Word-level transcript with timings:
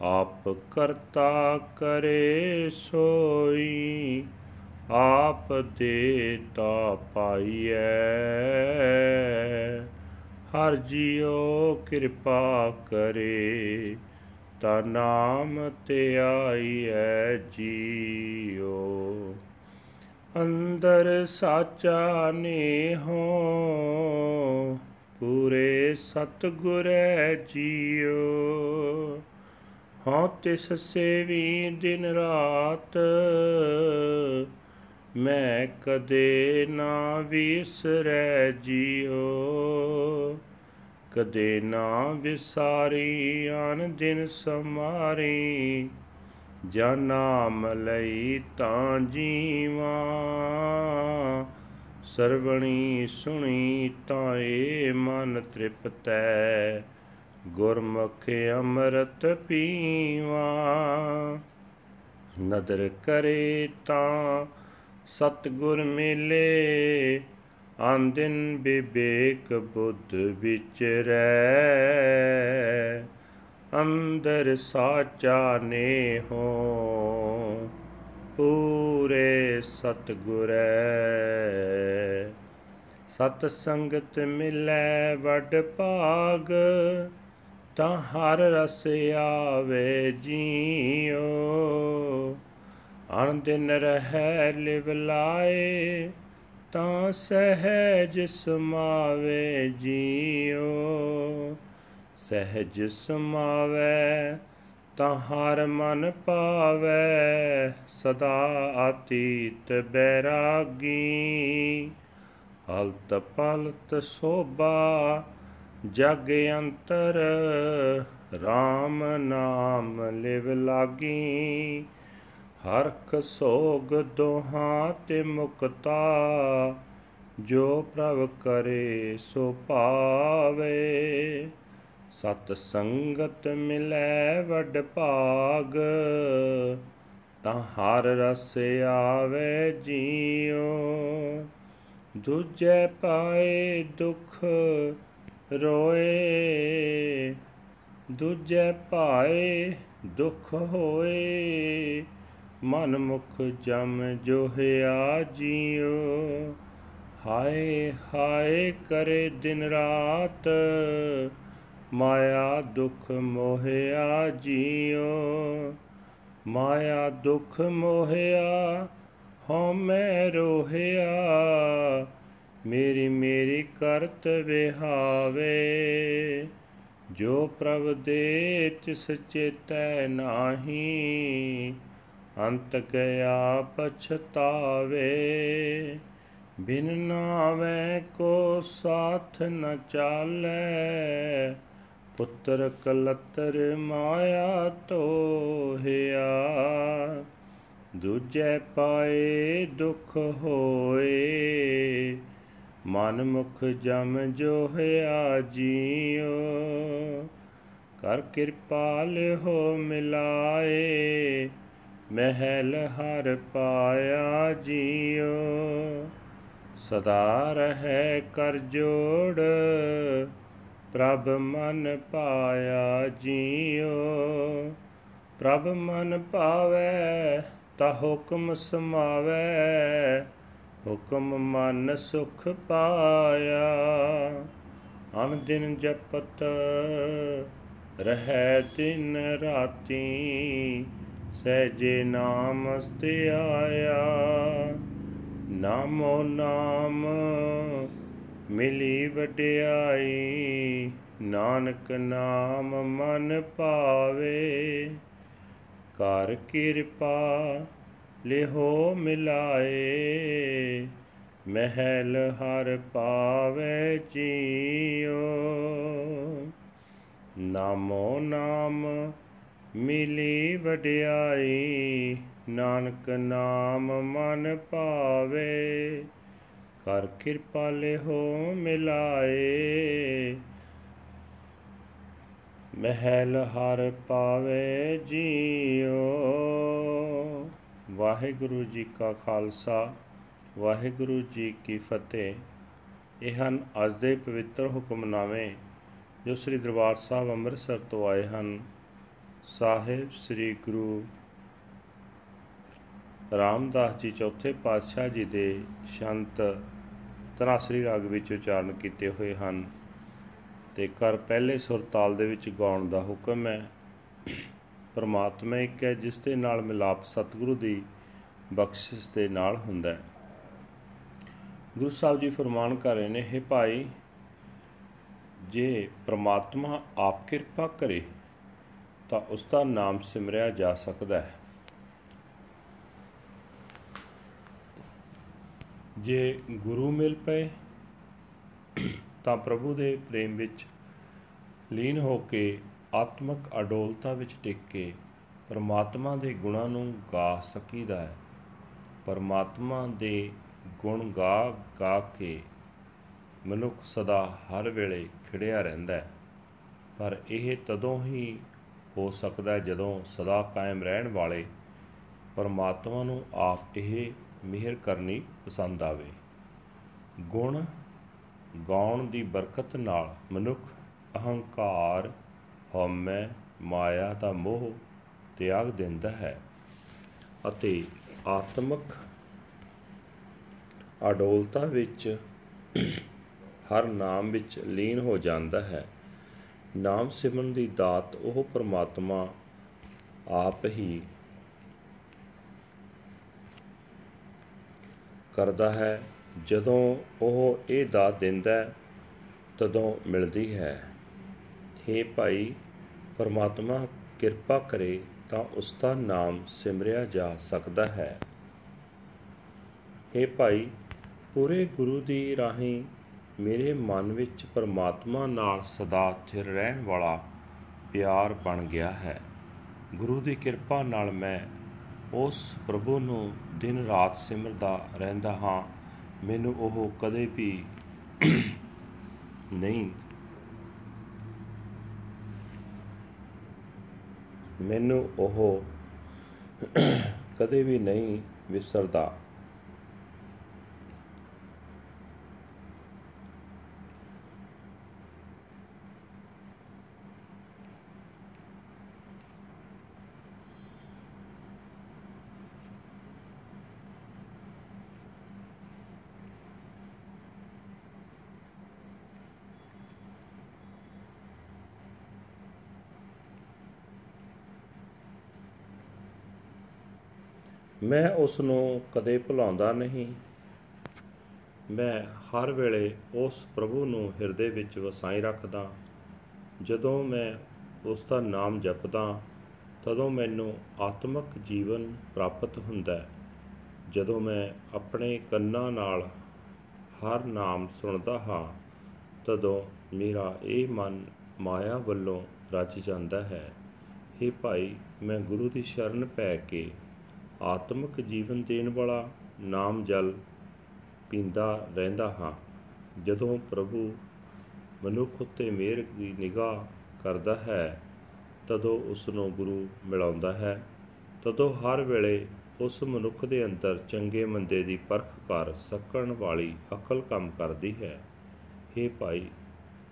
ਆਪ 0.00 0.48
ਕਰਤਾ 0.70 1.60
ਕਰੇ 1.76 2.70
ਸੋਈ, 2.74 4.24
ਆਪ 4.90 5.52
ਦੇਤਾ 5.52 6.98
ਪਾਈਐ। 7.14 7.74
ਹਰ 10.52 10.76
ਜੀਉ 10.76 11.74
ਕਿਰਪਾ 11.74 12.72
ਕਰੇ, 12.90 13.96
ਤਾ 14.60 14.80
ਨਾਮ 14.80 15.70
ਤੇ 15.86 16.18
ਆਈਐ 16.18 17.36
ਜੀਉ। 17.36 19.34
ਅੰਦਰ 20.42 21.26
ਸਾਚਾ 21.26 22.30
ਨੇ 22.30 22.96
ਹੋ 22.96 24.78
ਪੂਰੇ 25.20 25.94
ਸਤਗੁਰੈ 25.94 27.34
ਜੀਉ 27.34 29.20
ਹਾਂ 30.06 30.28
ਤਿਸ 30.42 30.72
ਸੇਵੀ 30.72 31.70
ਦਿਨ 31.70 32.04
ਰਾਤ, 32.04 32.98
ਮੈਂ 35.16 35.66
ਕਦੇ 35.82 36.66
ਨਾ 36.70 37.18
ਵਿਸਰੈ 37.18 38.50
ਜੀਉ 38.50 40.38
ਕਦੇ 41.12 41.60
ਨਾ 41.60 42.12
ਵਿਸਾਰੀ, 42.12 43.46
ਆਨ 43.46 43.92
ਦਿਨ 43.96 44.26
ਸਮਾਰੀ 44.26 45.88
ਜਾਂ 46.70 46.96
ਨਾਮ 46.96 47.66
ਲਈ 47.66 48.42
ਤਾਂ 48.58 49.00
ਜੀਵਾ। 49.00 50.04
ਸਰਵਣੀ 52.04 53.06
ਸੁਣੀ 53.10 53.90
ਤਾਂ 54.08 54.36
ਏ 54.36 54.92
ਮਨ 54.92 55.42
ਤ੍ਰਿਪਤੈ। 55.54 56.80
ਗੁਰਮੁਖ 57.46 58.24
ਅੰਮ੍ਰਿਤ 58.58 59.38
ਪੀਵਾ। 59.48 60.54
ਨਦਰ 62.42 62.90
ਕਰੇ 63.06 63.68
ਤਾਂ 63.86 64.46
ਸਤਗੁਰ 65.06 65.84
ਮਿਲੇ। 65.84 67.20
ਆਂ 67.80 67.98
ਦਿਨ 67.98 68.58
ਬਿਬੇਕ 68.60 69.54
ਬੁੱਧ 69.54 70.14
ਵਿਚਰੈ। 70.14 71.24
ਅੰਦਰ 73.80 74.56
ਸਾਚਾ 74.56 75.58
ਨੇ 75.58 76.20
ਹੋ 76.30 77.68
ਪੂਰੇ 78.36 79.60
ਸਤਗੁਰੈ 79.60 80.60
ਸਤ 83.10 83.44
ਸੰਗਤ 83.46 84.18
ਮਿਲੈ 84.18 85.14
ਵਡ 85.14 85.54
ਭਾਗ, 85.78 86.52
ਤਾਂ 87.76 87.96
ਹਰ 88.02 88.38
ਰਸ 88.52 88.86
ਆਵੇ 89.18 90.12
ਜੀਓ 90.12 91.20
ਅਣ 93.22 93.40
ਦਿਨ 93.40 93.70
ਰਹਿ 93.70 94.52
ਲਿਵ 94.52 94.90
ਲਾਏ, 94.92 96.10
ਤਾਂ 96.72 97.12
ਸਹਿਜ 97.12 98.20
ਸਮਾਵੇ 98.26 99.68
ਜੀਓ 99.80 101.56
ਸਹਿਜ 102.34 102.82
ਸਮਾਵੇ, 102.90 104.36
ਤਾਂ 104.96 105.14
ਹਰ 105.14 105.66
ਮਨ 105.66 106.12
ਪਾਵੇ, 106.26 107.72
ਸਦਾ 107.88 108.72
ਆਤੀਤ 108.76 109.84
ਬੈਰਾਗੀ। 109.92 111.90
ਹਲਤ 112.70 113.14
ਪਲਤ 113.14 114.02
ਸੋਭਾ, 114.02 115.24
ਜਗ 115.92 116.30
ਅੰਤਰ 116.58 117.22
RAM 118.34 119.18
ਨਾਮ 119.18 120.10
ਲਿਵ 120.10 120.52
ਲਾਗੀ। 120.52 121.84
ਹਰਖ 122.68 123.22
ਸੋਗ 123.22 124.02
ਦੋਹਾਂ 124.02 124.94
ਤੇ 125.08 125.22
ਮੁਕਤਾ, 125.22 126.02
ਜੋ 127.40 127.82
ਪ੍ਰਭ 127.82 128.28
ਕਰੇ 128.44 129.18
ਸੋ 129.20 129.56
ਪਾਵੇ। 129.68 131.48
ਸਤ 132.22 132.52
ਸੰਗਤ 132.52 133.48
ਮਿਲੈ 133.48 134.42
ਵਡ 134.42 134.80
ਭਾਗ, 134.94 135.74
ਤਾਂ 137.42 137.62
ਹਰ 137.62 138.04
ਰਸ 138.04 138.58
ਆਵੇ 138.88 139.72
ਜੀਉ। 139.72 140.62
ਦੂਜੇ 142.16 142.86
ਪਾਏ 143.00 143.84
ਦੁਖ 143.98 144.44
ਰੋਏ, 145.52 146.14
ਦੂਜੇ 148.10 148.72
ਪਾਏ 148.90 149.72
ਦੁਖ 150.06 150.54
ਹੋਏ 150.54 152.04
ਮਨ 152.64 152.98
ਮੁਖ 152.98 153.42
ਜਮ 153.62 154.16
ਜੋਹਿਆ 154.24 155.22
ਜੀਉ। 155.22 156.52
ਹਾਏ 157.26 157.92
ਹਾਏ 158.14 158.72
ਕਰੇ 158.88 159.30
ਦਿਨ 159.42 159.62
ਰਾਤ 159.62 160.48
ਮਾਇਆ 161.94 162.60
ਦੁਖ 162.60 163.10
ਮੋਹਿਆ 163.10 164.30
ਜੀਉ 164.30 165.74
ਮਾਇਆ 166.46 167.10
ਦੁਖ 167.10 167.60
ਮੋਹਿਆ 167.60 168.88
ਹਉਮੈ 169.50 170.30
ਰੋਹਿਆ, 170.30 171.12
ਮੇਰੀ 172.66 173.08
ਮੇਰੀ 173.08 173.62
ਕਰਤ 173.62 174.26
ਵਿਹਾਵੇ। 174.26 175.54
ਜੋ 177.10 177.46
ਪ੍ਰਭ 177.46 177.92
ਦੇ 177.92 178.70
ਤਿਸ 178.86 179.06
ਚੇਤੈ 179.30 180.08
ਨਾਹੀ, 180.08 181.74
ਅੰਤ 182.38 182.76
ਗਿਆ 182.92 183.62
ਪਛਤਾਵੇ। 183.76 185.08
ਬਿਨ 186.60 186.98
ਨਾਵੇ 186.98 188.02
ਕੋ 188.18 188.60
ਸਾਥ 188.60 189.42
ਨ 189.42 189.78
ਚਾਲੈ 189.90 191.54
ਪੁੱਤਰ 192.16 192.70
ਕਲਤਰ 192.84 193.76
ਮਾਇਆ 193.76 194.68
ਤੋਹਿਆ, 194.68 196.26
ਦੂਜੈ 197.96 198.58
ਪਾਏ 198.58 199.66
ਦੁਖ 199.66 200.16
ਹੋਏ 200.16 201.14
ਮਨ 202.86 203.24
ਮੁਖ 203.24 203.64
ਜਮ 203.64 204.32
ਜੋ 204.32 204.70
ਹੋਇਆ 204.74 205.40
ਜੀਉ। 205.40 206.30
ਕਰ 208.02 208.20
ਕਿਰਪਾ 208.20 209.04
ਲਿਹੋ 209.04 209.76
ਮਿਲਾਏ, 209.76 211.48
ਮਹਿਲ 212.12 212.74
ਹਰ 212.74 213.36
ਪਾਇਆ 213.52 214.52
ਜੀਉ। 214.52 216.04
ਸਦਾ 216.76 217.52
ਰਹਿ 217.52 218.20
ਕਰ 218.20 218.58
ਜੋੜ 218.58 219.40
ਪ੍ਰਭ 220.94 221.28
ਮਨ 221.28 221.98
ਪਾਇਆ 222.12 223.08
ਜੀਉ 223.08 223.84
ਪ੍ਰਭ 225.38 225.68
ਮਨ 225.68 226.22
ਪਾਵੈ 226.32 227.42
ਤਾ 227.78 227.98
ਹੁਕਮ 228.02 228.54
ਸਮਾਵੈ, 228.54 230.26
ਹੁਕਮ 230.86 231.38
ਮਨ 231.38 231.96
ਸੁਖ 231.96 232.48
ਪਾਇਆ। 232.48 233.74
ਅਨ 235.24 235.38
ਦਿਨ 235.46 235.76
ਜਪਤ 235.76 236.44
ਰਹਿ 238.00 238.62
ਤਿਨ 238.76 239.16
ਰਾਤੀ 239.16 240.86
ਸਹਿਜੇ 241.44 242.04
ਨਾਮ 242.04 242.68
ਆਇਆ। 243.52 244.06
ਨਾਮੋ 245.50 246.22
ਨਾਮ 246.22 247.06
ਮਿਲੀ 248.50 249.06
ਵਡਿਆਈ, 249.06 250.90
ਨਾਨਕ 251.22 251.92
ਨਾਮ 251.92 252.82
ਮਨ 252.82 253.42
ਪਾਵੇ 253.56 254.90
ਕਰ 255.98 256.34
ਕਿਰਪਾ 256.34 257.60
ਲਿਹੋ 258.26 258.94
ਮਿਲਾਏ, 258.94 259.66
ਮਹਿਲ 261.48 262.32
ਹਰ 262.42 262.78
ਪਾਵੇ 262.92 264.00
ਜੀਓ। 264.12 265.20
ਨਾਮੋ 267.38 268.20
ਨਾਮ 268.20 269.12
ਮਿਲੀ 269.76 270.56
ਵਡਿਆਈ, 270.56 272.16
ਨਾਨਕ 272.48 273.10
ਨਾਮ 273.10 274.02
ਮਨ 274.02 274.58
ਪਾਵੇ 274.70 276.04
ਕਰ 276.84 277.06
ਕਿਰਪਾ 277.06 277.70
ਲਿਹੋ 277.70 278.54
ਮਿਲਾਏ। 278.54 280.36
ਮਹਿਲ 282.78 283.36
ਹਰ 283.36 283.92
ਪਾਵੇ 284.08 284.98
ਜੀਓ। 284.98 285.90
ਵਾਹਿਗੁਰੂ 287.90 288.64
ਜੀ 288.64 288.84
ਕਾ 288.84 289.12
ਖਾਲਸਾ, 289.12 289.94
ਵਾਹਿਗੁਰੂ 290.58 291.22
ਜੀ 291.22 291.54
ਕੀ 291.64 291.78
ਫਤਿਹ। 291.78 292.34
ਇਹ 293.22 293.34
ਹਨ 293.34 293.64
ਅੱਜ 293.84 293.92
ਦੇ 293.92 294.16
ਪਵਿੱਤਰ 294.16 294.66
ਹੁਕਮਨਾਮੇ 294.66 295.54
ਜੋ 296.26 296.34
ਸ੍ਰੀ 296.34 296.58
ਦਰਬਾਰ 296.58 296.94
ਸਾਹਿਬ 296.94 297.30
ਅੰਮ੍ਰਿਤਸਰ 297.30 297.78
ਤੋਂ 297.78 298.08
ਆਏ 298.08 298.26
ਹਨ। 298.26 298.58
ਸਾਹਿਬ 299.44 300.08
ਸ੍ਰੀ 300.12 300.56
ਗੁਰੂ 300.64 301.04
ਰਾਮਦਾਸ 303.38 304.00
ਜੀ 304.00 304.10
ਚੌਥੇ 304.10 304.52
ਪਾਤਸ਼ਾਹ 304.52 305.08
ਜੀ 305.08 305.24
ਦੇ 305.24 305.60
ਸ਼ੰਤ 305.86 306.56
ਤਨਾਸਰੀ 307.38 307.84
ਰਾਗ 307.84 308.06
ਵਿੱਚ 308.06 308.32
ਉਚਾਰਨ 308.32 308.72
ਕੀਤੇ 308.72 309.08
ਹੋਏ 309.08 309.34
ਹਨ 309.34 309.70
ਤੇ 310.76 310.88
ਕਰ 310.88 311.16
ਪਹਿਲੇ 311.16 311.58
ਸੁਰ 311.58 311.80
ਤਾਲ 311.92 312.16
ਦੇ 312.16 312.26
ਵਿੱਚ 312.26 312.48
ਗਾਉਣ 312.48 312.88
ਦਾ 312.88 313.00
ਹੁਕਮ 313.00 313.46
ਹੈ। 313.46 313.66
ਪਰਮਾਤਮਾ 314.94 315.56
ਇੱਕ 315.56 315.84
ਹੈ 315.84 315.94
ਜਿਸ 315.94 316.18
ਦੇ 316.18 316.36
ਨਾਲ 316.36 316.62
ਮਿਲਾਪ 316.62 317.04
ਸਤਿਗੁਰੂ 317.04 317.54
ਦੀ 317.54 317.82
ਬਖਸ਼ਿਸ਼ 318.52 319.08
ਦੇ 319.14 319.28
ਨਾਲ 319.28 319.56
ਹੁੰਦਾ 319.56 319.94
ਹੈ। 319.94 320.00
ਗੁਰੂ 321.78 321.90
ਸਾਹਿਬ 321.90 322.20
ਜੀ 322.20 322.30
ਫਰਮਾਨ 322.30 322.74
ਕਰ 322.74 322.94
ਰਹੇ 322.94 323.08
ਨੇ, 323.08 323.22
ਹੈ 323.22 323.40
ਭਾਈ, 323.40 323.86
ਜੇ 325.48 325.88
ਪ੍ਰਮਾਤਮਾ 326.06 326.82
ਆਪ 326.98 327.28
ਕਿਰਪਾ 327.28 327.66
ਕਰੇ 327.66 328.02
ਤਾਂ 329.08 329.20
ਉਸ 329.20 329.46
ਦਾ 329.50 329.64
ਨਾਮ 329.64 329.98
ਸਿਮਰਿਆ 329.98 330.50
ਜਾ 330.50 330.74
ਸਕਦਾ 330.74 331.20
ਹੈ। 331.20 331.34
ਜੇ 336.04 336.40
ਗੁਰੂ 336.50 336.90
ਮਿਲ 336.90 337.14
ਪਏ, 337.14 337.48
ਤਾਂ 339.24 339.36
ਪ੍ਰਭੂ 339.36 339.74
ਦੇ 339.74 339.98
ਪ੍ਰੇਮ 340.08 340.36
ਵਿੱਚ 340.36 340.66
ਲੀਨ 341.72 341.98
ਹੋ 341.98 342.18
ਕੇ 342.18 342.58
ਆਤਮਿਕ 342.94 343.38
ਅਡੋਲਤਾ 343.60 344.12
ਵਿੱਚ 344.12 344.36
ਟਿਕ 344.42 344.56
ਕੇ 344.70 344.92
ਪਰਮਾਤਮਾ 345.48 346.16
ਦੇ 346.16 346.34
ਗੁਣਾਂ 346.34 346.68
ਨੂੰ 346.68 346.94
ਗਾ 347.12 347.40
ਸਕੀਦਾ 347.40 348.00
ਹੈ। 348.00 348.16
ਪਰਮਾਤਮਾ 349.06 349.86
ਦੇ 349.86 350.30
ਗੁਣ 350.78 351.12
ਗਾ 351.12 351.54
ਗਾ 351.80 352.00
ਕੇ 352.00 352.42
ਮਨੁੱਖ 353.46 353.74
ਸਦਾ 353.84 354.38
ਹਰ 354.44 354.70
ਵੇਲੇ 354.70 355.08
ਖਿੜਿਆ 355.30 355.60
ਰਹਿੰਦਾ 355.60 355.94
ਹੈ। 355.94 356.10
ਪਰ 356.98 357.22
ਇਹ 357.30 357.56
ਤਦੋਂ 357.66 358.04
ਹੀ 358.04 358.38
ਹੋ 358.96 359.10
ਸਕਦਾ 359.10 359.58
ਜਦੋਂ 359.58 360.04
ਸਦਾ 360.04 360.42
ਕਾਇਮ 360.54 360.82
ਰਹਿਣ 360.82 361.08
ਵਾਲੇ 361.08 361.46
ਪਰਮਾਤਮਾ 362.36 363.02
ਨੂੰ 363.04 363.24
ਆਪ 363.34 363.78
ਇਹ 363.78 364.12
ਮਿਹਰ 364.44 364.74
ਕਰਨੀ 364.74 365.20
ਪਸੰਦ 365.46 365.82
ਆਵੇ। 365.82 366.10
ਗੁਣ 367.20 367.64
ਗਾਉਣ 368.68 369.06
ਦੀ 369.06 369.22
ਬਰਕਤ 369.22 369.76
ਨਾਲ 369.76 370.14
ਮਨੁੱਖ 370.32 370.60
ਅਹੰਕਾਰ, 371.16 372.10
ਹਉਮੈ, 372.74 373.28
ਮਾਇਆ 373.62 374.12
ਦਾ 374.14 374.32
ਮੋਹ 374.32 374.70
ਤਿਆਗ 375.36 375.70
ਦਿੰਦਾ 375.70 376.10
ਹੈ 376.10 376.40
ਅਤੇ 377.48 377.82
ਆਤਮਿਕ 378.26 378.94
ਅਡੋਲਤਾ 381.10 381.64
ਵਿੱਚ 381.64 382.16
ਹਰ 383.72 383.86
ਨਾਮ 383.86 384.30
ਵਿੱਚ 384.30 384.58
ਲੀਨ 384.58 384.98
ਹੋ 384.98 385.18
ਜਾਂਦਾ 385.18 385.60
ਹੈ। 385.60 385.84
ਨਾਮ 386.76 387.10
ਸਿਮਰਨ 387.10 387.52
ਦੀ 387.52 387.66
ਦਾਤ 387.66 388.14
ਉਹ 388.16 388.44
ਪ੍ਰਮਾਤਮਾ 388.44 389.26
ਆਪ 390.28 390.64
ਹੀ 390.64 391.02
ਕਰਦਾ 395.34 395.72
ਹੈ, 395.72 396.02
ਜਦੋਂ 396.46 396.96
ਉਹ 397.22 397.58
ਇਹ 397.68 397.86
ਦਾਤ 397.86 398.20
ਦਿੰਦਾ 398.20 398.72
ਤਦੋਂ 399.58 400.10
ਮਿਲਦੀ 400.10 400.54
ਹੈ। 400.54 400.82
हे 401.88 402.06
ਭਾਈ, 402.16 402.54
ਪਰਮਾਤਮਾ 403.18 403.86
ਕਿਰਪਾ 404.18 404.58
ਕਰੇ 404.58 405.00
ਤਾਂ 405.30 405.44
ਉਸ 405.44 405.74
ਦਾ 405.80 405.94
ਨਾਮ 405.94 406.44
ਸਿਮਰਿਆ 406.46 407.04
ਜਾ 407.04 407.36
ਸਕਦਾ 407.36 407.86
ਹੈ। 407.86 408.18
हे 410.16 410.28
ਭਾਈ, 410.36 410.70
ਪੂਰੇ 411.34 411.68
ਗੁਰੂ 411.76 412.00
ਦੀ 412.00 412.36
ਰਾਹੀਂ 412.36 412.84
ਮੇਰੇ 413.40 413.72
ਮਨ 413.72 414.12
ਵਿੱਚ 414.12 414.46
ਪਰਮਾਤਮਾ 414.54 415.26
ਨਾਲ 415.26 415.62
ਸਦਾ 415.62 416.12
ਸਥਿਰ 416.12 416.46
ਰਹਿਣ 416.46 416.82
ਵਾਲਾ 416.82 417.24
ਪਿਆਰ 417.92 418.32
ਬਣ 418.32 418.64
ਗਿਆ 418.64 418.90
ਹੈ। 418.90 419.20
ਗੁਰੂ 419.94 420.20
ਦੀ 420.20 420.34
ਕਿਰਪਾ 420.34 420.82
ਨਾਲ 420.82 421.10
ਮੈਂ 421.10 421.40
ਉਸ 422.14 422.56
ਪ੍ਰਭੂ 422.66 422.98
ਨੂੰ 422.98 423.32
ਦਿਨ 423.58 423.86
ਰਾਤ 423.86 424.16
ਸਿਮਰਦਾ 424.16 424.88
ਰਹਿੰਦਾ 424.96 425.32
ਹਾਂ। 425.32 425.62
ਮੈਨੂੰ 426.26 426.54
ਉਹ 426.54 426.92
ਕਦੇ 427.00 427.26
ਵੀ 427.26 427.64
ਨਹੀਂ। 429.52 429.90
ਮੈਨੂੰ 434.60 435.10
ਉਹ 435.18 435.64
ਕਦੇ 437.38 437.62
ਵੀ 437.62 437.78
ਨਹੀਂ 437.78 438.18
ਵਿਸਰਦਾ। 438.50 439.16
ਮੈਂ 467.84 468.10
ਉਸ 468.10 468.40
ਨੂੰ 468.40 468.80
ਕਦੇ 468.94 469.18
ਭੁਲਾਉਂਦਾ 469.18 469.72
ਨਹੀਂ। 469.72 470.06
ਮੈਂ 471.70 472.02
ਹਰ 472.02 472.52
ਵੇਲੇ 472.52 472.94
ਉਸ 473.14 473.46
ਪ੍ਰਭੂ 473.56 473.84
ਨੂੰ 473.84 474.12
ਹਿਰਦੇ 474.20 474.48
ਵਿੱਚ 474.48 474.78
ਵਸਾਈ 474.78 475.20
ਰੱਖਦਾ। 475.20 475.70
ਜਦੋਂ 476.62 477.04
ਮੈਂ 477.04 477.34
ਉਸ 477.88 478.04
ਦਾ 478.04 478.20
ਨਾਮ 478.20 478.60
ਜਪਦਾ, 478.60 479.20
ਤਦੋਂ 479.84 480.10
ਮੈਨੂੰ 480.10 480.58
ਆਤਮਿਕ 480.80 481.38
ਜੀਵਨ 481.46 481.94
ਪ੍ਰਾਪਤ 482.14 482.58
ਹੁੰਦਾ 482.58 482.98
ਹੈ। 482.98 483.08
ਜਦੋਂ 483.90 484.20
ਮੈਂ 484.20 484.76
ਆਪਣੇ 484.76 485.20
ਕੰਨਾਂ 485.30 485.72
ਨਾਲ 485.72 486.08
ਹਰ 487.00 487.24
ਨਾਮ 487.24 487.68
ਸੁਣਦਾ 487.82 488.18
ਹਾਂ, 488.18 488.52
ਤਦੋਂ 489.24 489.62
ਮੇਰਾ 489.96 490.38
ਇਹ 490.42 490.68
ਮਨ 490.68 491.04
ਮਾਇਆ 491.40 491.76
ਵੱਲੋਂ 491.76 492.22
ਰਚ 492.52 492.78
ਜਾਂਦਾ 492.78 493.22
ਹੈ 493.22 493.52
हे 494.22 494.32
ਭਾਈ, 494.42 494.74
ਮੈਂ 495.02 495.20
ਗੁਰੂ 495.20 495.48
ਦੀ 495.48 495.62
ਸ਼ਰਨ 495.62 496.04
ਪੈ 496.04 496.36
ਕੇ 496.36 496.70
ਆਤਮਿਕ 497.44 498.00
ਜੀਵਨ 498.00 498.42
ਦੇਣ 498.42 498.68
ਵਾਲਾ 498.68 499.08
ਨਾਮ 499.40 499.84
ਜਲ 499.84 500.12
ਪੀਂਦਾ 501.10 501.68
ਰਹਿੰਦਾ 501.76 502.16
ਹਾਂ। 502.20 502.32
ਜਦੋਂ 503.04 503.38
ਪ੍ਰਭੂ 503.50 503.96
ਮਨੁੱਖ 504.84 505.22
ਉੱਤੇ 505.22 505.50
ਮਿਹਰ 505.50 505.84
ਦੀ 505.96 506.14
ਨਿਗਾਹ 506.18 506.64
ਕਰਦਾ 507.02 507.34
ਹੈ, 507.34 507.82
ਤਦੋਂ 508.48 508.80
ਉਸ 508.80 509.08
ਨੂੰ 509.08 509.30
ਗੁਰੂ 509.30 509.68
ਮਿਲਾਉਂਦਾ 509.86 510.32
ਹੈ। 510.32 510.62
ਤਦੋਂ 511.22 511.54
ਹਰ 511.54 511.82
ਵੇਲੇ 511.82 512.26
ਉਸ 512.60 512.82
ਮਨੁੱਖ 512.82 513.24
ਦੇ 513.24 513.44
ਅੰਦਰ 513.44 513.78
ਚੰਗੇ 513.88 514.24
ਮੰਦੇ 514.24 514.62
ਦੀ 514.62 514.78
ਪਰਖ 514.88 515.10
ਕਰ 515.28 515.52
ਸਕਣ 515.52 516.12
ਵਾਲੀ 516.12 516.56
ਅਕਲ 516.72 517.00
ਕੰਮ 517.00 517.30
ਕਰਦੀ 517.30 517.74
ਹੈ। 517.82 518.00
हे 518.78 518.90
ਭਾਈ, 519.00 519.26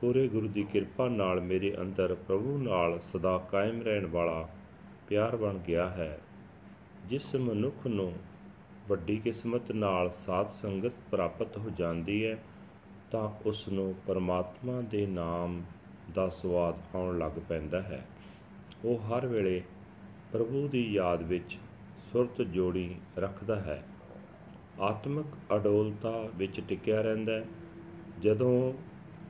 ਪੂਰੇ 0.01 0.29
ਗੁਰੂ 0.29 0.49
ਦੀ 0.49 0.63
ਕਿਰਪਾ 0.63 1.09
ਨਾਲ 1.09 1.41
ਮੇਰੇ 1.41 1.77
ਅੰਦਰ 1.81 2.15
ਪ੍ਰਭੂ 2.15 2.59
ਨਾਲ 2.59 3.01
ਸਦਾ 3.01 3.39
ਕਾਇਮ 3.39 3.83
ਰਹਿਣ 3.83 4.07
ਵਾਲਾ 4.07 4.49
ਪਿਆਰ 5.09 5.37
ਬਣ 5.37 5.59
ਗਿਆ 5.59 5.89
ਹੈ। 5.89 6.21
ਜਿਸ 7.09 7.35
ਮਨੁੱਖ 7.35 7.87
ਨੂੰ 7.87 8.13
ਵੱਡੀ 8.89 9.17
ਕਿਸਮਤ 9.17 9.73
ਨਾਲ 9.73 10.11
ਸਾਧ 10.11 10.49
ਸੰਗਤ 10.49 10.93
ਪ੍ਰਾਪਤ 11.11 11.59
ਹੋ 11.59 11.71
ਜਾਂਦੀ 11.71 12.27
ਹੈ, 12.27 12.43
ਤਾਂ 13.11 13.49
ਉਸ 13.49 13.69
ਨੂੰ 13.69 13.95
ਪਰਮਾਤਮਾ 14.07 14.81
ਦੇ 14.81 15.07
ਨਾਮ 15.07 15.63
ਦਾ 16.15 16.29
ਸਵਾਦ 16.29 16.75
ਆਉਣ 16.95 17.19
ਲੱਗ 17.19 17.33
ਪੈਂਦਾ 17.49 17.83
ਹੈ। 17.83 18.07
ਉਹ 18.85 18.99
ਹਰ 18.99 19.27
ਵੇਲੇ 19.27 19.63
ਪ੍ਰਭੂ 20.33 20.69
ਦੀ 20.69 20.93
ਯਾਦ 20.93 21.23
ਵਿੱਚ 21.23 21.59
ਸੁਰਤ 22.13 22.43
ਜੋੜੀ 22.43 22.95
ਰੱਖਦਾ 23.19 23.57
ਹੈ। 23.57 23.83
ਆਤਮਿਕ 24.81 25.27
ਅਡੋਲਤਾ 25.57 26.29
ਵਿੱਚ 26.37 26.61
ਟਿਕਿਆ 26.61 27.01
ਰਹਿੰਦਾ 27.01 27.33
ਹੈ। 27.33 27.45
ਜਦੋਂ 28.21 28.73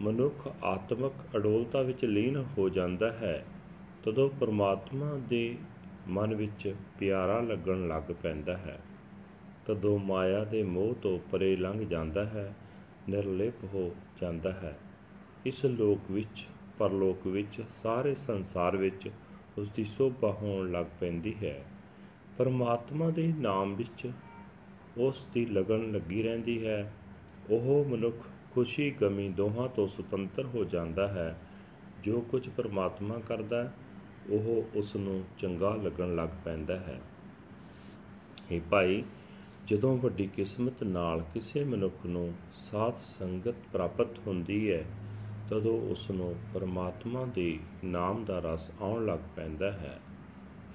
ਮਨੁੱਖ 0.03 0.49
ਆਤਮਿਕ 0.65 1.13
ਅਡੋਲਤਾ 1.37 1.83
ਵਿੱਚ 1.83 2.05
ਲੀਨ 2.05 2.45
ਹੋ 2.59 2.69
ਜਾਂਦਾ 2.69 3.11
ਹੈ, 3.11 3.45
ਤਦੋਂ 4.05 4.31
ਪਰਮਾਤਮਾ 4.41 5.19
ਦੇ 5.29 5.57
ਮਨ 6.09 6.35
ਵਿੱਚ 6.35 6.75
ਪਿਆਰਾ 6.99 7.41
ਲੱਗਣ 7.41 7.89
ਲੱਗ 7.89 8.03
ਪੈਂਦਾ 8.03 8.57
ਹੈ। 8.57 8.81
ਤਦੋਂ 9.67 9.99
ਮਾਇਆ 9.99 10.45
ਦੇ 10.45 10.63
ਮੋਹ 10.63 10.95
ਤੋਂ 10.95 11.19
ਪਰੇ 11.33 11.57
ਲੰਘ 11.57 11.87
ਜਾਂਦਾ 11.87 12.25
ਹੈ, 12.25 12.55
ਨਿਰਲਿਪ 13.09 13.65
ਹੋ 13.65 13.95
ਜਾਂਦਾ 14.21 14.53
ਹੈ। 14.53 14.79
ਇਸ 15.47 15.65
ਲੋਕ 15.65 16.11
ਵਿੱਚ, 16.11 16.47
ਪਰਲੋਕ 16.79 17.27
ਵਿੱਚ, 17.27 17.63
ਸਾਰੇ 17.83 18.15
ਸੰਸਾਰ 18.15 18.77
ਵਿੱਚ 18.77 19.11
ਉਸ 19.59 19.71
ਦੀ 19.71 19.85
ਸੋਭਾ 19.85 20.33
ਹੋਣ 20.33 20.71
ਲੱਗ 20.71 20.87
ਪੈਂਦੀ 21.01 21.35
ਹੈ। 21.43 21.65
ਪਰਮਾਤਮਾ 22.39 23.11
ਦੇ 23.11 23.33
ਨਾਮ 23.39 23.75
ਵਿੱਚ 23.75 24.11
ਉਸ 24.97 25.27
ਦੀ 25.33 25.47
ਲਗਨ 25.47 25.93
ਲੱਗੀ 25.93 26.23
ਰਹਿੰਦੀ 26.23 26.67
ਹੈ। 26.67 26.93
ਉਹ 27.51 27.85
ਮਨੁੱਖ 27.89 28.17
ਖੁਸ਼ੀ 28.55 28.91
ਗਮੀ 28.91 29.29
ਦੋਹਾਂ 29.29 29.69
ਤੋਂ 29.69 29.89
ਸੁਤੰਤਰ 29.89 30.45
ਹੋ 30.45 30.65
ਜਾਂਦਾ 30.65 31.09
ਹੈ। 31.09 31.41
ਜੋ 32.03 32.21
ਕੁਝ 32.21 32.49
ਪਰਮਾਤਮਾ 32.49 33.19
ਕਰਦਾ 33.19 33.73
ਉਹ 34.31 34.79
ਉਸ 34.79 34.97
ਨੂੰ 34.97 35.25
ਚੰਗਾ 35.39 35.75
ਲੱਗਣ 35.75 36.15
ਲੱਗ 36.15 36.29
ਪੈਂਦਾ 36.45 36.77
ਹੈ। 36.77 37.01
ਇਹ 38.51 38.61
ਭਾਈ, 38.71 39.03
ਜਦੋਂ 39.67 39.99
ਵੱਡੀ 39.99 40.27
ਕਿਸਮਤ 40.27 40.83
ਨਾਲ 40.83 41.25
ਕਿਸੇ 41.35 41.65
ਮਨੁੱਖ 41.65 42.07
ਨੂੰ 42.07 42.35
ਸਾਧ 42.55 42.97
ਸੰਗਤ 42.97 43.55
ਪ੍ਰਾਪਤ 43.73 44.19
ਹੁੰਦੀ 44.27 44.73
ਹੈ, 44.73 44.85
ਤਦੋਂ 45.51 45.81
ਉਸ 45.81 46.11
ਨੂੰ 46.11 46.35
ਪਰਮਾਤਮਾ 46.55 47.25
ਦੇ 47.25 47.59
ਨਾਮ 47.85 48.25
ਦਾ 48.25 48.39
ਰਸ 48.39 48.71
ਆਉਣ 48.81 49.07
ਲੱਗ 49.07 49.19
ਪੈਂਦਾ 49.37 49.73
ਹੈ। 49.73 50.01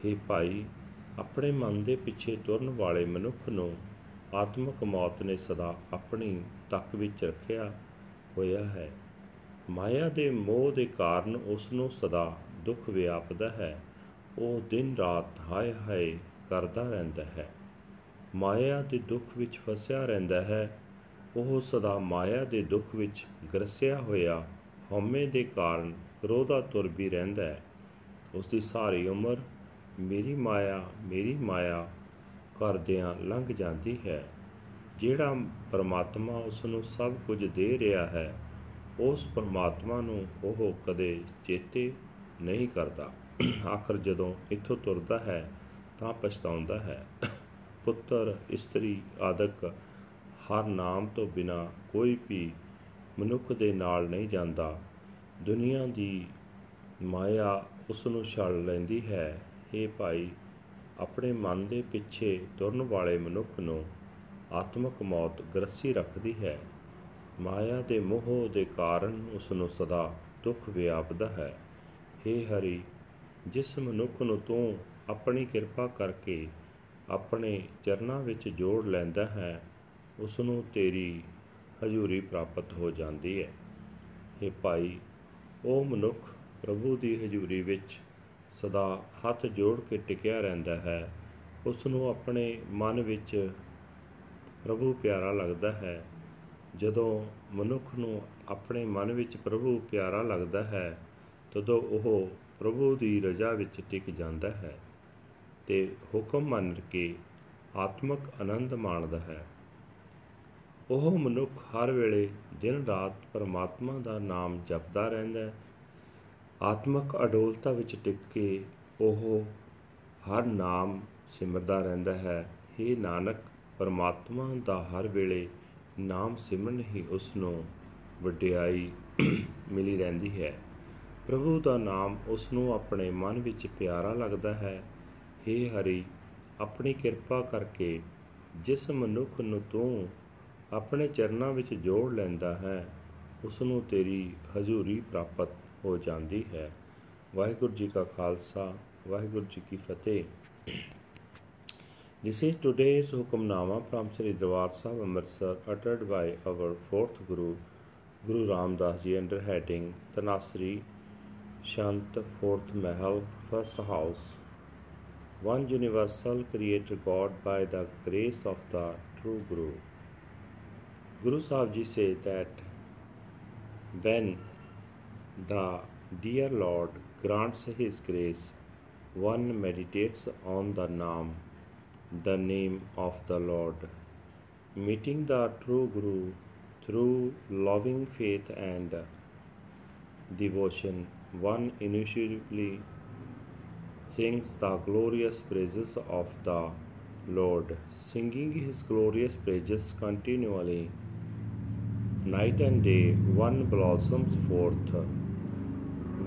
हे 0.06 0.16
ਭਾਈ, 0.28 0.66
ਆਪਣੇ 1.20 1.52
ਮਨ 1.52 1.84
ਦੇ 1.84 1.96
ਪਿੱਛੇ 1.96 2.36
ਤੁਰਨ 2.36 2.70
ਵਾਲੇ 2.70 3.06
ਮਨੁੱਖ 3.06 3.50
ਨੂੰ 3.50 3.76
ਆਤਮਿਕ 4.34 4.84
ਮੌਤ 4.84 5.24
ਨੇ 5.24 5.38
ਸਦਾ 5.38 5.76
ਆਪਣੀ 5.94 6.42
ਤੱਕ 6.70 6.96
ਵਿੱਚ 6.96 7.24
ਰੱਖਿਆ 7.24 7.74
ਹੋਇਆ 8.38 8.64
ਹੈ। 8.64 8.92
ਮਾਇਆ 9.70 10.10
ਦੇ 10.10 10.30
ਮੋਹ 10.30 10.72
ਦੇ 10.72 10.86
ਕਾਰਨ 10.86 11.36
ਉਸ 11.36 11.74
ਨੂੰ 11.74 11.90
ਸਦਾ 11.90 12.38
ਦੁੱਖ 12.68 12.90
ਵਿਆਪਦਾ 12.90 13.50
ਹੈ, 13.50 13.80
ਉਹ 14.38 14.62
ਦਿਨ 14.70 14.96
ਰਾਤ 14.96 15.40
ਹਾਏ 15.42 15.74
ਹਾਏ 15.74 16.18
ਕਰਦਾ 16.50 16.90
ਰਹਿੰਦਾ 16.90 17.24
ਹੈ। 17.24 17.48
ਮਾਇਆ 18.36 18.82
ਦੇ 18.82 18.98
ਦੁੱਖ 18.98 19.38
ਵਿੱਚ 19.38 19.58
ਫਸਿਆ 19.58 20.06
ਰਹਿੰਦਾ 20.06 20.42
ਹੈ, 20.42 20.78
ਉਹ 21.36 21.60
ਸਦਾ 21.62 21.98
ਮਾਇਆ 22.00 22.44
ਦੇ 22.46 22.62
ਦੁੱਖ 22.62 22.96
ਵਿੱਚ 22.96 23.26
ਗਰਸਿਆ 23.54 23.98
ਹੋਇਆ 23.98 24.46
ਹਉਮੈ 24.92 25.26
ਦੇ 25.26 25.44
ਕਾਰਨ 25.44 25.94
ਕਰੋਧਾ 26.22 26.62
ਤੁਰ 26.62 26.88
ਵੀ 26.88 27.10
ਰਹਿੰਦਾ 27.10 27.44
ਹੈ। 27.44 27.62
ਉਸ 28.36 28.48
ਦੀ 28.48 28.60
ਸਾਰੀ 28.60 29.08
ਉਮਰ 29.08 29.38
ਮੇਰੀ 30.00 30.36
ਮਾਇਆ 30.36 30.82
ਮੇਰੀ 31.04 31.36
ਮਾਇਆ 31.36 31.88
ਕਰਦਿਆਂ 32.60 33.14
ਲੰਘ 33.24 33.46
ਜਾਂਦੀ 33.54 33.98
ਹੈ। 34.08 34.24
ਜਿਹੜਾ 35.00 35.36
ਪਰਮਾਤਮਾ 35.72 36.34
ਉਸ 36.34 36.66
ਨੂੰ 36.66 36.84
ਸਭ 36.84 37.14
ਕੁਝ 37.28 37.46
ਦੇ 37.46 37.78
ਰਿਹਾ 37.80 38.06
ਹੈ, 38.06 38.34
ਉਸ 39.00 39.28
ਪਰਮਾਤਮਾ 39.36 40.02
ਨੂੰ 40.02 40.26
ਉਹ 40.44 40.74
ਕਦੇ 40.86 41.20
ਚੇਤੇ 41.46 41.92
ਨਹੀਂ 42.42 42.68
ਕਰਦਾ। 42.68 43.12
ਆਖਰ 43.68 43.98
ਜਦੋਂ 43.98 44.34
ਇੱਥੋਂ 44.52 44.78
ਤੁਰਦਾ 44.78 45.20
ਹੈ 45.20 45.52
ਤਾਂ 46.00 46.14
ਪਛਤਾਉਂਦਾ 46.14 46.80
ਹੈ। 46.80 47.08
ਪੁੱਤਰ, 47.86 48.36
ਇਸਤਰੀ, 48.50 49.02
ਆਦਿਕ 49.22 49.74
ਹਰ 50.44 50.64
ਨਾਮ 50.64 51.08
ਤੋਂ 51.08 51.28
ਬਿਨਾ 51.28 51.68
ਕੋਈ 51.92 52.18
ਵੀ 52.30 52.52
ਮਨੁੱਖ 53.20 53.54
ਦੇ 53.54 53.74
ਨਾਲ 53.74 54.10
ਨਹੀਂ 54.10 54.30
ਜਾਂਦਾ। 54.30 54.80
ਦੁਨੀਆ 55.42 55.86
ਦੀ 55.86 56.28
ਮਾਇਆ 57.02 57.66
ਉਸ 57.90 58.08
ਨੂੰ 58.08 58.26
ਛੜ 58.26 58.52
ਲੈਂਦੀ 58.52 59.08
ਹੈ। 59.08 59.42
ਇਹ 59.74 59.88
ਭਾਈ, 59.88 60.30
ਆਪਣੇ 61.00 61.32
ਮਨ 61.32 61.68
ਦੇ 61.68 61.84
ਪਿੱਛੇ 61.92 62.46
ਤੁਰਨ 62.58 62.82
ਵਾਲੇ 62.82 63.18
ਮਨੁੱਖ 63.18 63.60
ਨੂੰ 63.60 63.86
ਆਤਮਿਕ 64.52 65.04
ਮੌਤ 65.04 65.42
ਗਰਸੀ 65.42 65.94
ਰੱਖਦੀ 65.94 66.34
ਹੈ। 66.34 66.60
ਮਾਇਆ 67.40 67.82
ਦੇ 67.82 68.00
ਮੋਹ 68.00 68.50
ਦੇ 68.50 68.66
ਕਾਰਨ 68.66 69.28
ਉਸ 69.34 69.52
ਨੂੰ 69.52 69.70
ਸਦਾ 69.70 70.14
ਦੁੱਖ 70.44 70.70
ਵਿਆਪਦਾ 70.70 71.28
ਹੈ। 71.28 71.58
हे 72.18 72.34
ਹਰੀ, 72.46 72.82
ਜਿਸ 73.48 73.80
ਮਨੁੱਖ 73.80 74.22
ਨੂੰ 74.22 74.38
ਤੂੰ 74.38 74.78
ਆਪਣੀ 75.10 75.46
ਕਿਰਪਾ 75.46 75.88
ਕਰਕੇ 75.88 76.48
ਆਪਣੇ 77.10 77.62
ਚਰਨਾਂ 77.86 78.20
ਵਿੱਚ 78.22 78.50
ਜੋੜ 78.50 78.86
ਲੈਂਦਾ 78.86 79.26
ਹੈ 79.26 79.62
ਉਸ 80.20 80.40
ਨੂੰ 80.40 80.64
ਤੇਰੀ 80.74 81.24
ਹਜ਼ੂਰੀ 81.84 82.20
ਪ੍ਰਾਪਤ 82.20 82.74
ਹੋ 82.74 82.92
ਜਾਂਦੀ 82.92 83.44
ਹੈ। 83.44 83.52
हे 84.44 84.52
ਭਾਈ 84.62 85.00
ਉਹ 85.66 85.86
ਮਨੁੱਖ 85.86 86.30
ਪ੍ਰਭੂ 86.62 86.98
ਦੀ 86.98 87.26
ਹਜ਼ੂਰੀ 87.26 87.62
ਵਿੱਚ 87.62 88.00
ਸਦਾ 88.54 89.04
ਹੱਥ 89.26 89.46
ਜੋੜ 89.46 89.80
ਕੇ 89.80 89.98
ਟਿਕਿਆ 89.98 90.40
ਰਹਿੰਦਾ 90.40 90.80
ਹੈ 90.80 91.14
ਉਸ 91.66 91.88
ਨੂੰ 91.88 92.10
ਆਪਣੇ 92.10 92.62
ਮਨ 92.70 93.02
ਵਿੱਚ 93.02 93.50
ਪ੍ਰਭੂ 94.64 94.94
ਪਿਆਰਾ 94.94 95.32
ਲੱਗਦਾ 95.32 95.72
ਹੈ। 95.72 96.06
ਜਦੋਂ 96.78 97.26
ਮਨੁੱਖ 97.56 97.96
ਨੂੰ 98.00 98.22
ਆਪਣੇ 98.50 98.86
ਮਨ 98.86 99.12
ਵਿੱਚ 99.12 99.38
ਪ੍ਰਭੂ 99.38 99.80
ਪਿਆਰਾ 99.92 100.22
ਲੱਗਦਾ 100.22 100.64
ਹੈ 100.64 100.98
ਤਦੋਂ 101.58 101.82
ਉਹ 101.82 102.30
ਪ੍ਰਭੂ 102.60 102.96
ਦੀ 102.96 103.22
ਰਜ਼ਾ 103.22 103.52
ਵਿੱਚ 103.52 103.82
ਟਿਕ 103.90 104.10
ਜਾਂਦਾ 104.10 104.50
ਹੈ 104.52 104.80
ਤੇ 105.68 105.96
ਹੁਕਮ 106.14 106.40
ਮੰਨ 106.40 106.76
ਕੇ 106.92 107.16
ਆਤਮਿਕ 107.76 108.42
ਆਨੰਦ 108.42 108.74
ਮਾਣਦਾ 108.74 109.20
ਹੈ। 109.20 109.46
ਉਹ 110.92 111.18
ਮਨੁੱਖ 111.18 111.52
ਹਰ 111.52 111.92
ਵੇਲੇ 111.92 112.30
ਦਿਨ 112.62 112.86
ਰਾਤ 112.86 113.12
ਪਰਮਾਤਮਾ 113.34 114.00
ਦਾ 114.00 114.20
ਨਾਮ 114.20 114.60
ਜਪਦਾ 114.68 115.08
ਰਹਿੰਦਾ 115.08 115.40
ਹੈ। 115.40 115.54
ਆਤਮਿਕ 116.62 117.18
ਅਡੋਲਤਾ 117.24 117.72
ਵਿੱਚ 117.72 117.96
ਟਿਕ 118.04 118.18
ਕੇ 118.34 118.64
ਉਹ 119.02 119.46
ਹਰ 120.30 120.46
ਨਾਮ 120.46 121.02
ਸਿਮਰਦਾ 121.32 121.80
ਰਹਿੰਦਾ 121.80 122.14
ਹੈ। 122.14 122.50
हे 122.80 122.98
ਨਾਨਕ, 122.98 123.36
ਪਰਮਾਤਮਾ 123.80 124.56
ਦਾ 124.66 124.84
ਹਰ 124.84 125.08
ਵੇਲੇ 125.08 125.48
ਨਾਮ 126.00 126.36
ਸਿਮਰਨ 126.36 126.80
ਹੀ 126.80 127.06
ਉਸ 127.10 127.36
ਨੂੰ 127.38 127.66
ਵਡਿਆਈ 128.24 128.92
ਮਿਲੀ 129.72 129.98
ਰਹਿੰਦੀ 129.98 130.42
ਹੈ। 130.42 130.58
ਪ੍ਰਭੂ 131.28 131.60
ਦਾ 131.60 131.78
ਨਾਮ 131.78 132.18
ਉਸ 132.28 132.48
ਨੂੰ 132.54 132.74
ਆਪਣੇ 132.74 133.10
ਮਨ 133.12 133.40
ਵਿੱਚ 133.40 133.68
ਪਿਆਰਾ 133.80 134.14
ਲੱਗਦਾ 134.14 134.54
ਹੈ 134.54 134.82
हे 135.48 135.56
ਹਰੀ 135.70 136.04
ਆਪਣੀ 136.62 136.94
ਕਿਰਪਾ 136.94 137.42
ਕਰਕੇ 137.42 138.00
ਜਿਸ 138.66 138.90
ਮਨੁੱਖ 138.92 139.42
ਨੂੰ 139.42 139.62
ਤੂੰ 139.72 140.08
ਆਪਣੇ 140.74 141.08
ਚਰਨਾਂ 141.08 141.52
ਵਿੱਚ 141.54 141.74
ਜੋੜ 141.74 142.14
ਲੈਂਦਾ 142.14 142.56
ਹੈ 142.56 142.78
ਉਸ 143.46 143.62
ਨੂੰ 143.62 143.82
ਤੇਰੀ 143.82 144.32
ਹਜ਼ੂਰੀ 144.58 145.00
ਪ੍ਰਾਪਤ 145.02 145.50
ਹੋ 145.86 145.98
ਜਾਂਦੀ 145.98 146.44
ਹੈ 146.54 146.70
ਵਾਹਿਗੁਰੂ 147.36 147.74
ਜੀ 147.74 147.88
ਕਾ 147.88 148.04
ਖਾਲਸਾ 148.04 148.74
ਵਾਹਿਗੁਰੂ 149.08 149.46
ਜੀ 149.46 149.62
ਕੀ 149.70 149.78
ਫਤਿਹ 149.78 150.24
This 152.24 152.40
is 152.44 152.56
today's 152.56 153.12
Hukamnama 153.12 153.76
from 153.90 154.08
Sri 154.16 154.32
Darbar 154.34 154.70
Sahib 154.74 155.02
Amritsar 155.02 155.52
uttered 155.68 156.10
by 156.10 156.24
our 156.46 156.70
fourth 156.90 157.20
Guru, 157.28 157.56
Guru 158.24 158.42
Ram 158.50 158.76
Das 158.76 159.04
Ji 159.04 159.18
under 159.18 159.40
heading 159.42 159.94
Tanasri 160.16 160.72
Shant 161.64 162.18
Fourth 162.40 162.74
Mahal 162.74 163.24
First 163.50 163.78
House. 163.78 164.36
One 165.42 165.68
universal 165.68 166.44
creator 166.46 166.96
God 166.96 167.44
by 167.44 167.66
the 167.66 167.88
grace 168.06 168.46
of 168.46 168.58
the 168.72 168.94
true 169.22 169.44
Guru. 169.50 169.74
Guru 171.24 171.42
Sahib 171.42 171.74
Ji 171.74 172.18
that 172.24 172.48
when 174.02 174.38
the 175.48 175.80
dear 176.22 176.50
Lord 176.50 176.92
grants 177.22 177.66
His 177.66 178.00
grace, 178.00 178.54
one 179.14 179.60
meditates 179.60 180.28
on 180.46 180.74
the 180.74 180.88
Naam, 180.88 181.34
the 182.24 182.38
name 182.38 182.82
of 182.96 183.16
the 183.28 183.40
Lord. 183.40 183.76
Meeting 184.76 185.26
the 185.26 185.52
true 185.64 185.92
Guru 185.94 186.34
through 186.86 187.34
loving 187.50 188.06
faith 188.06 188.50
and 188.56 188.96
devotion, 190.38 191.08
one 191.34 191.72
initially 191.80 192.82
sings 194.08 194.56
the 194.56 194.78
glorious 194.78 195.42
praises 195.42 195.98
of 196.10 196.28
the 196.44 196.72
Lord, 197.28 197.78
singing 198.12 198.54
his 198.54 198.84
glorious 198.84 199.36
praises 199.36 199.94
continually. 200.00 200.90
Night 202.26 202.62
and 202.62 202.84
day 202.84 203.14
one 203.14 203.66
blossoms 203.66 204.36
forth. 204.48 204.94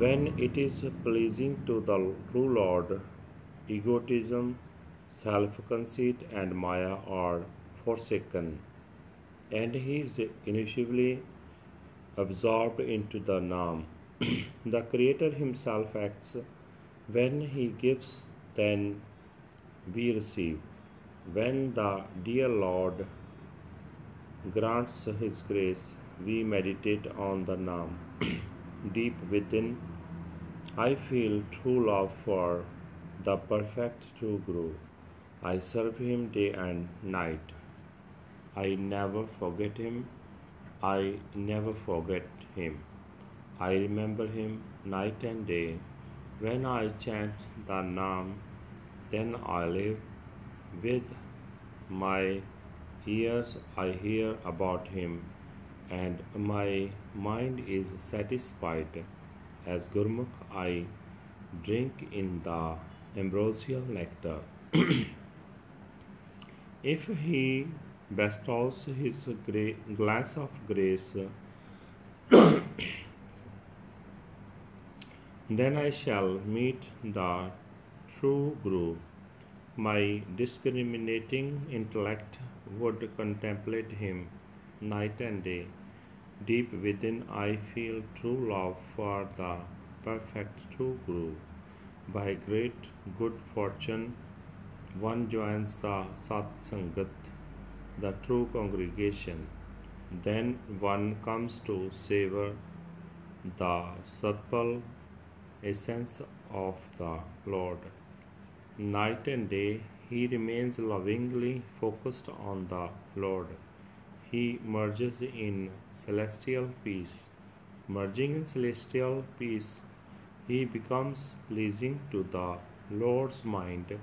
When 0.02 0.38
it 0.38 0.56
is 0.56 0.84
pleasing 1.02 1.62
to 1.66 1.80
the 1.80 1.96
true 2.30 2.48
Lord, 2.54 3.00
egotism, 3.68 4.58
self 5.10 5.60
conceit, 5.68 6.16
and 6.32 6.54
Maya 6.54 6.96
are 7.06 7.40
forsaken, 7.84 8.58
and 9.50 9.74
he 9.74 10.00
is 10.00 10.20
initially 10.46 11.22
absorbed 12.16 12.80
into 12.80 13.18
the 13.18 13.40
Nam. 13.40 13.86
The 14.20 14.82
Creator 14.90 15.30
Himself 15.30 15.96
acts 15.96 16.36
when 17.10 17.40
He 17.40 17.68
gives, 17.68 18.24
then 18.54 19.00
we 19.94 20.12
receive. 20.12 20.60
When 21.32 21.74
the 21.74 22.04
dear 22.22 22.48
Lord 22.48 23.06
grants 24.52 25.04
His 25.20 25.42
grace, 25.42 25.92
we 26.24 26.42
meditate 26.44 27.06
on 27.16 27.44
the 27.46 27.56
Nam. 27.56 27.98
Deep 28.92 29.14
within, 29.30 29.78
I 30.76 30.94
feel 30.94 31.42
true 31.50 31.86
love 31.86 32.12
for 32.24 32.64
the 33.24 33.36
perfect 33.36 34.04
true 34.18 34.42
Guru. 34.46 34.72
I 35.42 35.58
serve 35.58 35.96
him 35.98 36.28
day 36.28 36.52
and 36.52 36.88
night. 37.02 37.52
I 38.54 38.74
never 38.74 39.26
forget 39.38 39.78
him. 39.78 40.08
I 40.82 41.14
never 41.34 41.72
forget 41.86 42.26
him. 42.54 42.82
I 43.60 43.72
remember 43.72 44.26
him 44.26 44.62
night 44.84 45.22
and 45.22 45.46
day. 45.46 45.78
When 46.38 46.64
I 46.64 46.88
chant 46.88 47.34
the 47.66 47.82
Nam, 47.82 48.38
then 49.10 49.36
I 49.44 49.66
live. 49.66 49.98
With 50.82 51.02
my 51.90 52.40
ears 53.06 53.58
I 53.76 53.88
hear 53.90 54.36
about 54.44 54.88
him, 54.88 55.24
and 55.90 56.22
my 56.34 56.90
mind 57.14 57.64
is 57.68 57.88
satisfied. 58.00 59.04
As 59.66 59.82
Gurmukh, 59.94 60.40
I 60.50 60.86
drink 61.62 62.08
in 62.12 62.40
the 62.44 62.76
ambrosial 63.16 63.82
nectar. 63.82 64.38
if 66.82 67.06
he 67.08 67.66
bestows 68.10 68.84
his 68.84 69.28
gra- 69.44 69.74
glass 69.96 70.36
of 70.36 70.48
grace, 70.66 71.12
then 75.58 75.76
I 75.76 75.90
shall 75.90 76.38
meet 76.56 76.84
the 77.02 77.50
true 78.16 78.56
Guru. 78.62 78.96
My 79.76 80.22
discriminating 80.36 81.66
intellect 81.72 82.38
would 82.78 83.10
contemplate 83.16 83.90
him 83.90 84.28
night 84.80 85.20
and 85.20 85.42
day. 85.42 85.66
Deep 86.46 86.72
within, 86.72 87.24
I 87.28 87.58
feel 87.74 88.02
true 88.14 88.48
love 88.48 88.76
for 88.94 89.28
the 89.36 89.56
perfect 90.04 90.60
true 90.76 91.00
Guru. 91.04 91.34
By 92.08 92.34
great 92.34 92.88
good 93.18 93.40
fortune, 93.52 94.14
one 94.98 95.28
joins 95.28 95.74
the 95.76 96.06
Sat 96.22 96.46
Sangat, 96.62 97.08
the 98.00 98.12
true 98.24 98.48
congregation. 98.52 99.48
Then 100.22 100.58
one 100.78 101.16
comes 101.24 101.60
to 101.60 101.90
savor 101.92 102.54
the 103.58 103.88
supple 105.60 105.70
essence 105.70 106.22
of 106.52 106.74
the 106.98 107.18
Lord. 107.46 107.78
Night 108.78 109.28
and 109.28 109.48
day, 109.48 109.80
he 110.08 110.26
remains 110.26 110.78
lovingly 110.78 111.62
focused 111.80 112.28
on 112.28 112.66
the 112.68 112.88
Lord. 113.16 113.46
He 114.30 114.58
merges 114.64 115.22
in 115.22 115.70
celestial 115.90 116.68
peace. 116.84 117.28
Merging 117.88 118.34
in 118.34 118.46
celestial 118.46 119.24
peace, 119.38 119.80
he 120.46 120.64
becomes 120.64 121.32
pleasing 121.48 122.00
to 122.10 122.26
the 122.30 122.58
Lord's 122.90 123.44
mind. 123.44 123.98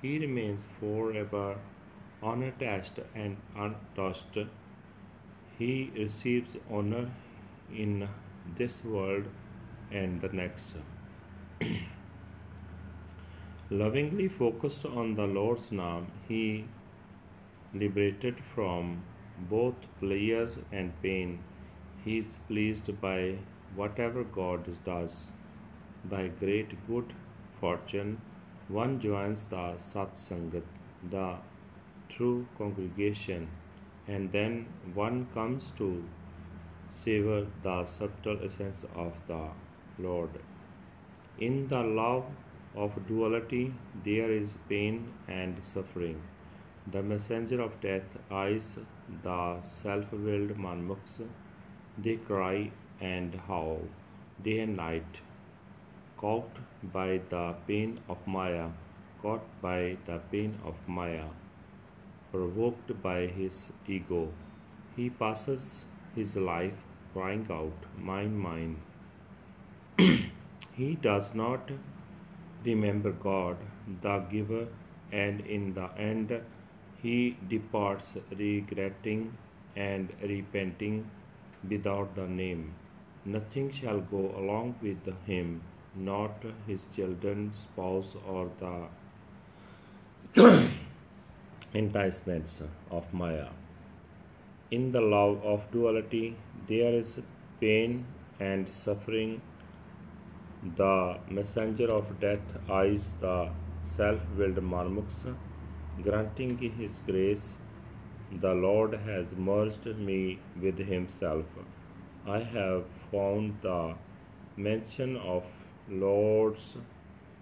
He 0.00 0.18
remains 0.18 0.66
forever 0.80 1.56
unattached 2.22 3.00
and 3.14 3.36
untouched. 3.56 4.38
He 5.58 5.90
receives 5.96 6.56
honor 6.70 7.10
in 7.72 8.08
this 8.56 8.84
world 8.84 9.24
and 9.90 10.20
the 10.20 10.28
next. 10.28 10.76
Lovingly 13.70 14.28
focused 14.28 14.84
on 14.84 15.14
the 15.14 15.26
Lord's 15.26 15.70
name, 15.70 16.06
he 16.28 16.64
liberated 17.74 18.40
from 18.54 19.02
both 19.50 19.74
pleasures 20.00 20.58
and 20.70 20.92
pain. 21.02 21.38
He 22.04 22.18
is 22.18 22.38
pleased 22.48 22.90
by 23.00 23.38
whatever 23.76 24.24
God 24.24 24.68
does. 24.84 25.28
By 26.04 26.28
great 26.28 26.74
good 26.86 27.12
fortune, 27.60 28.20
one 28.68 29.00
joins 29.00 29.44
the 29.44 29.74
Satsangat, 29.78 30.64
the 31.10 31.36
true 32.08 32.46
congregation, 32.58 33.48
and 34.08 34.32
then 34.32 34.66
one 34.94 35.26
comes 35.34 35.70
to 35.82 36.04
savor 36.90 37.46
the 37.62 37.84
subtle 37.84 38.40
essence 38.44 38.84
of 38.94 39.20
the 39.28 39.44
Lord. 39.98 40.40
In 41.38 41.68
the 41.68 41.82
love 41.82 42.26
of 42.74 43.06
duality, 43.06 43.74
there 44.04 44.30
is 44.30 44.56
pain 44.68 45.12
and 45.28 45.64
suffering. 45.64 46.22
The 46.90 47.02
messenger 47.02 47.60
of 47.60 47.80
death 47.80 48.16
eyes 48.30 48.78
the 49.22 49.60
self 49.60 50.12
willed 50.12 50.56
manmukhs. 50.58 51.20
They 51.98 52.16
cry 52.16 52.70
and 53.00 53.34
howl 53.48 53.82
day 54.42 54.60
and 54.60 54.76
night, 54.76 55.20
caught 56.16 56.58
by 56.82 57.20
the 57.28 57.54
pain 57.66 57.98
of 58.08 58.26
Maya, 58.26 58.68
caught 59.22 59.46
by 59.60 59.96
the 60.06 60.18
pain 60.30 60.58
of 60.64 60.76
Maya, 60.86 61.26
provoked 62.30 63.02
by 63.02 63.26
his 63.26 63.70
ego. 63.86 64.28
He 64.96 65.08
passes 65.10 65.86
his 66.14 66.36
life 66.36 66.84
crying 67.12 67.46
out, 67.50 67.86
Mine, 67.98 68.36
mine. 68.38 68.76
he 70.76 70.94
does 70.94 71.34
not 71.34 71.70
remember 72.64 73.12
God, 73.12 73.56
the 74.00 74.18
giver, 74.30 74.66
and 75.10 75.40
in 75.40 75.74
the 75.74 75.88
end 75.98 76.32
he 77.02 77.36
departs 77.48 78.16
regretting 78.38 79.36
and 79.76 80.12
repenting 80.22 81.10
without 81.68 82.14
the 82.14 82.26
name. 82.26 82.74
Nothing 83.24 83.70
shall 83.70 84.00
go 84.00 84.34
along 84.36 84.74
with 84.82 85.08
him, 85.26 85.62
not 85.94 86.44
his 86.66 86.86
children, 86.96 87.52
spouse, 87.54 88.14
or 88.26 88.50
the 88.60 88.88
enticements 91.74 92.62
of 92.90 93.12
Maya. 93.12 93.48
In 94.70 94.92
the 94.92 95.00
love 95.00 95.44
of 95.44 95.70
duality, 95.70 96.36
there 96.66 96.94
is 96.94 97.20
pain 97.60 98.06
and 98.40 98.68
suffering. 98.72 99.40
The 100.64 101.18
messenger 101.28 101.90
of 101.90 102.20
death 102.20 102.56
eyes 102.70 103.14
the 103.20 103.50
self 103.82 104.20
willed 104.36 104.62
Marmuks, 104.62 105.26
granting 106.00 106.56
his 106.56 107.00
grace. 107.04 107.56
The 108.30 108.54
Lord 108.54 108.94
has 108.94 109.32
merged 109.32 109.86
me 109.98 110.38
with 110.60 110.78
himself. 110.78 111.46
I 112.24 112.38
have 112.38 112.84
found 113.10 113.58
the 113.62 113.96
mention 114.56 115.16
of 115.16 115.42
Lord's 115.88 116.76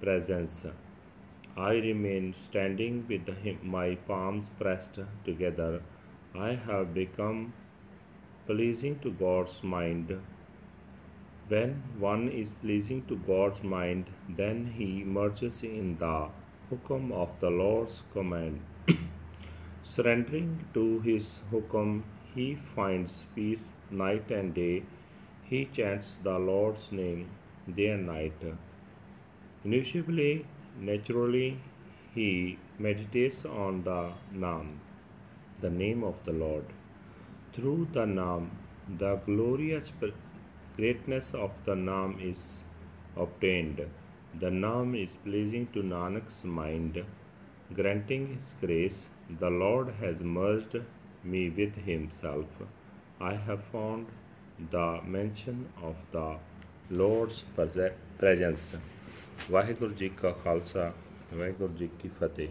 presence. 0.01 0.65
I 1.59 1.75
remain 1.75 2.33
standing 2.33 3.07
with 3.07 3.29
him, 3.45 3.59
my 3.63 3.97
palms 3.97 4.49
pressed 4.59 4.99
together. 5.27 5.83
I 6.35 6.55
have 6.55 6.95
become 6.95 7.53
pleasing 8.47 8.99
to 9.01 9.11
God's 9.11 9.63
mind. 9.63 10.19
When 11.51 11.71
one 11.99 12.29
is 12.29 12.55
pleasing 12.55 12.99
to 13.07 13.17
God's 13.29 13.65
mind, 13.65 14.11
then 14.41 14.59
he 14.79 15.03
merges 15.03 15.65
in 15.65 15.97
the 15.99 16.29
hukum 16.71 17.11
of 17.11 17.31
the 17.41 17.51
Lord's 17.51 18.05
command. 18.13 18.61
Surrendering 19.95 20.51
to 20.75 21.01
his 21.01 21.41
hukum, 21.51 22.05
he 22.37 22.47
finds 22.77 23.27
peace 23.35 23.65
night 23.91 24.31
and 24.31 24.55
day. 24.55 24.85
He 25.43 25.65
chants 25.65 26.19
the 26.23 26.39
Lord's 26.39 26.93
name 26.93 27.27
day 27.81 27.89
and 27.97 28.07
night. 28.07 28.47
Initially, 29.65 30.47
naturally, 30.79 31.59
he 32.15 32.59
meditates 32.79 33.45
on 33.45 33.83
the 33.83 34.13
Nam, 34.31 34.81
the 35.61 35.71
name 35.83 36.05
of 36.05 36.25
the 36.25 36.33
Lord. 36.47 36.67
Through 37.53 37.89
the 37.93 38.07
Nam, 38.07 38.53
the 39.05 39.17
glorious 39.27 39.91
greatness 40.78 41.34
of 41.34 41.52
the 41.64 41.76
Nam 41.76 42.18
is 42.22 42.60
obtained. 43.18 43.82
The 44.40 44.52
Nam 44.52 44.96
is 44.96 45.16
pleasing 45.24 45.68
to 45.74 45.84
Nanak's 45.84 46.44
mind. 46.62 47.04
granting 47.74 48.28
His 48.28 48.54
grace, 48.62 49.10
the 49.40 49.50
Lord 49.50 49.88
has 50.02 50.22
merged 50.38 50.76
me 51.26 51.50
with 51.50 51.78
Himself. 51.86 52.60
I 53.22 53.36
have 53.48 53.64
found 53.74 54.08
the 54.72 55.00
mention 55.18 55.66
of 55.84 55.96
the 56.12 56.28
Lord's 56.92 57.44
prese- 57.58 57.96
presence. 58.20 58.68
Waheguru 59.52 59.94
ji 59.94 60.10
ਕਾ 60.10 60.32
ਖਾਲਸਾ 60.32 60.94
ਵਾਹਿਗੁਰੂ 61.34 61.74
ਜੀ 61.74 61.90
ਕੀ 62.00 62.10
ਫਤਿਹ 62.10 62.48